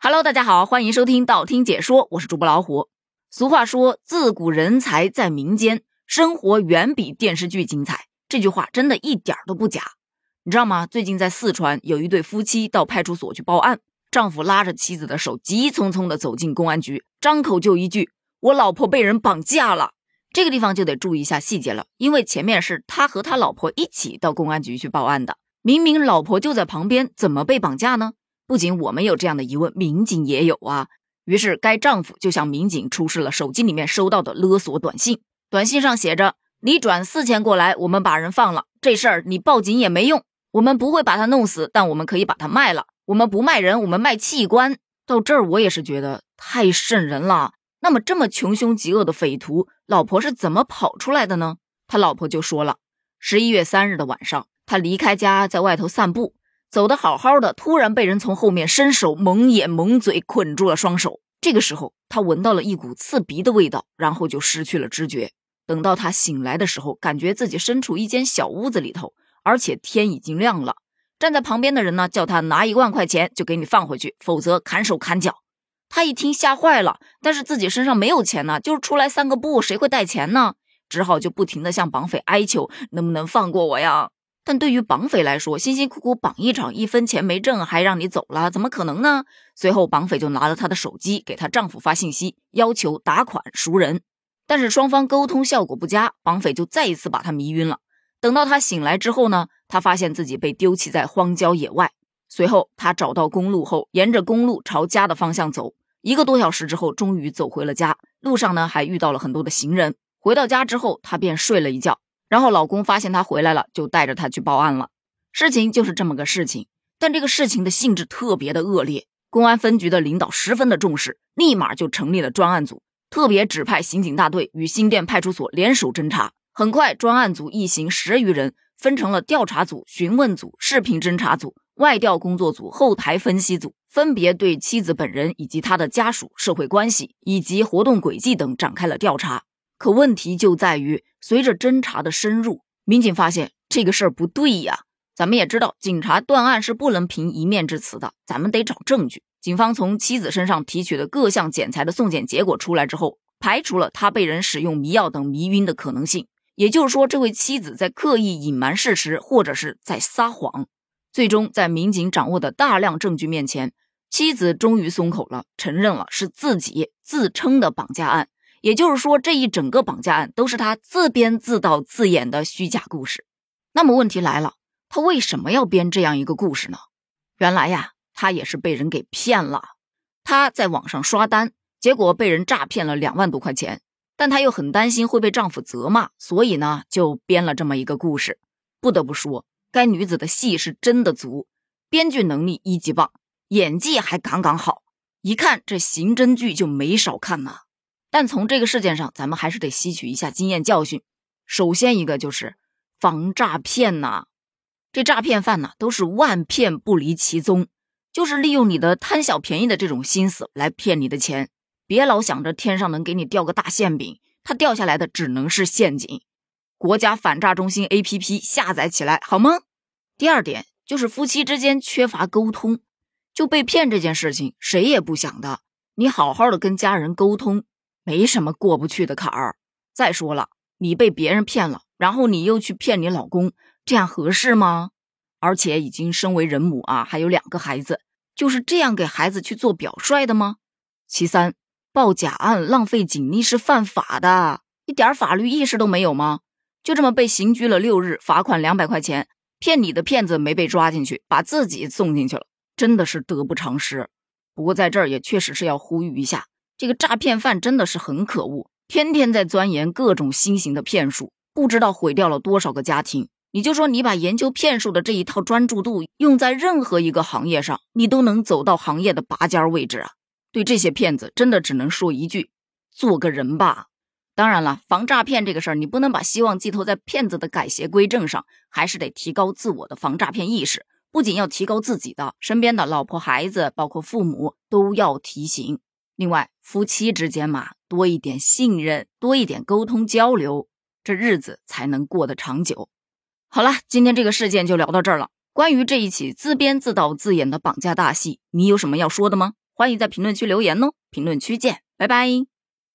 [0.00, 2.88] Hello，大家好，欢迎收听道听解说，我是主播老虎。
[3.30, 8.06] 俗话说，自古人才在民间，生活远比电视剧精彩。
[8.28, 9.82] 这句话真的一点都不假。
[10.44, 10.86] 你知道吗？
[10.86, 13.80] 最近在四川，有一对夫妻到派出所去报案，
[14.12, 18.08] 丈夫拉着妻子的手，急匆匆地走进公安局，张口就一句
[18.38, 19.94] ：“我老婆被人绑架了。”
[20.32, 28.12] 这个地方就得注意一下细节了，因为前面是他和他老婆一起到公安局去报案的，明明老婆就在旁边，怎么被绑架呢？
[28.48, 30.88] 不仅我们有这样的疑问，民警也有啊。
[31.26, 35.20] 于是，该丈夫就向民警出示了手机里面收到的勒索短信。
[35.50, 38.64] 短信上写着：“你转四千过来，我们把人放了。
[38.80, 42.86] 这事儿你报警也没用，我们不会把他弄死，但我们可以把他卖了。
[43.04, 47.52] 我们不卖人，我们卖器官。”到这儿，我也是觉得太瘆人了。
[47.80, 51.56] 那么，这么穷凶极恶的匪徒，老婆是怎么跑出来的呢？
[51.86, 52.78] 他老婆就说了：
[53.18, 56.34] 十一月三日的晚上，他离开家，在外头散步。
[56.70, 61.20] 走得好好的，突然被人从后面伸手蒙眼蒙嘴，捆住了双手。
[61.40, 65.32] 这个时候，他闻到了一股刺鼻的味道，然后就失去了知觉。
[65.66, 70.76] 等到他醒来的时候，感觉自己身处一间小屋子里头，而且天已经亮了。
[71.18, 75.36] 站在旁边的人呢，叫他拿一万块钱就给你放回去，否则砍手砍脚。
[75.88, 80.54] 他一听吓坏了，但是自己身上没有钱呢，就是出来散个步，谁会带钱呢？
[80.88, 84.10] 只好就不停的向绑匪哀求，能不能放过我呀？
[84.48, 89.24] 但对于绑匪来说，辛辛苦苦绑一场，一分钱没挣，还让你走了，怎么可能呢？
[89.54, 94.00] 随后，绑匪就拿了她的手机给她丈夫发信息，要求打款赎人。
[94.46, 97.80] 但是双方沟通效果不佳，绑匪就再一次把她迷晕了。
[98.22, 101.92] 等到她醒来之后呢，她发现自己被丢弃在荒郊野外。
[102.26, 105.74] 随后，她找到公路后，沿着公路朝家的方向走。
[106.00, 107.98] 一个多小时之后，终于走回了家。
[108.20, 109.94] 路上呢，还遇到了很多的行人。
[110.18, 111.98] 回到家之后，她便睡了一觉。
[112.28, 114.90] 然后老公发现她回来了，就带着她去报案了。
[115.32, 116.66] 事情就是这么个事情，
[116.98, 119.06] 但这个事情的性质特别的恶劣。
[119.30, 126.32] 公安分局的领导十分的重视，立马就成立了专案组，特别指派刑警大队与新店派出所联手侦查。
[126.54, 139.44] 很快，专案组一行十余人分成了调查组、询问组、视频侦查组、外调工作组、后台分析组，分别对妻子本人以及她的家属、社会关系以及活动轨迹等展开了调查。
[139.78, 144.80] 可问题就在于，随着侦查的深入，民警发现这个事儿不对呀。
[145.14, 149.22] 咱们也知道，警察断案是不能凭一面之词的，咱们得找证据。
[149.40, 156.26] 警方从妻子身上提取的各项检材的送检结果出来之后，排除了他被人使用迷药等迷晕的可能性。
[156.56, 160.66] 也就是说，这位妻子在刻意隐瞒事实，或者是在撒谎。
[161.12, 163.72] 最终，在民警掌握的大量证据面前，
[164.10, 168.28] 妻子终于松口了，承认了是自己自称的绑架案。
[168.68, 173.24] 也就是说，这一整个绑架案都是他自编自导自演的虚假故事。
[173.72, 174.56] 那么问题来了，
[174.90, 176.76] 他为什么要编这样一个故事呢？
[177.38, 179.62] 原来呀，他也是被人给骗了。
[180.22, 183.80] 他在网上刷单，结果被人诈骗了两万多块钱，
[184.18, 188.38] 但他又很担心会被丈夫责骂，所以呢，就编了这么一个故事。
[188.82, 191.46] 不得不说，该女子的戏是真的足，
[191.88, 193.10] 编剧能力一级棒，
[193.48, 194.82] 演技还杠杠好，
[195.22, 197.60] 一看这刑侦剧就没少看呐。
[198.10, 201.02] 但从这个事件上，咱们还是得吸取一下经验教训。
[201.46, 202.56] 首先一个就是
[202.98, 204.24] 防诈骗呐，
[204.92, 207.66] 这诈骗犯呢都是万骗不离其宗，
[208.12, 211.50] 就是利用你的贪小便宜的这种心思来骗你的钱。
[211.86, 216.22] 别老想着天上能给你掉个大馅饼，它掉下来的只能是陷阱。
[216.76, 219.60] 国家反诈中心 APP 下载起来好吗？
[220.16, 222.80] 第二点就是夫妻之间缺乏沟通，
[223.32, 225.60] 就被骗这件事情谁也不想的。
[225.94, 227.64] 你好好的跟家人沟通。
[228.08, 229.56] 没什么过不去的坎儿。
[229.92, 230.48] 再说了，
[230.78, 233.52] 你被别人骗了，然后你又去骗你老公，
[233.84, 234.92] 这样合适吗？
[235.40, 238.00] 而且已经身为人母啊，还有两个孩子，
[238.34, 240.56] 就是这样给孩子去做表率的吗？
[241.06, 241.52] 其三，
[241.92, 246.40] 报假案浪费警力是犯法的，一点法律意识都没有吗？
[246.82, 254.08] 就这么被刑拘了六日，罚款两百块钱，骗你的骗子没被抓进去，把自己送进去了，真的是得不偿失。
[254.54, 256.46] 不过在这儿也确实是要呼吁一下。
[256.78, 263.28] 这个诈骗犯真的是很可恶，天天在钻研各种新型的骗术，不知道毁掉了多少个家庭。
[263.50, 270.10] 你就说你把研究骗术的这一套专注度用在任何一个行业上，你都能走到行业的拔尖位置啊！
[270.52, 272.50] 对这些骗子，真的只能说一句：
[272.92, 273.86] 做个人吧。
[274.36, 280.86] 当然了，防诈骗这个事儿，你不能把希望寄托在骗子的改邪归正上，还是得提高自我的防诈骗意识。
[281.10, 285.80] 不仅要提高自己的，身边的老婆、孩子，包括父母都要提醒。
[286.18, 290.66] 另外，夫妻之间嘛，多一点信任，多一点沟通交流，
[291.04, 292.88] 这日子才能过得长久。
[293.48, 295.28] 好了，今天这个事件就聊到这儿了。
[295.52, 299.52] 关于这一起自编自导自演的绑架大戏，你有什么要说的吗？
[299.72, 300.92] 欢迎在评论区留言哦。
[301.12, 302.57] 评论区见，拜拜。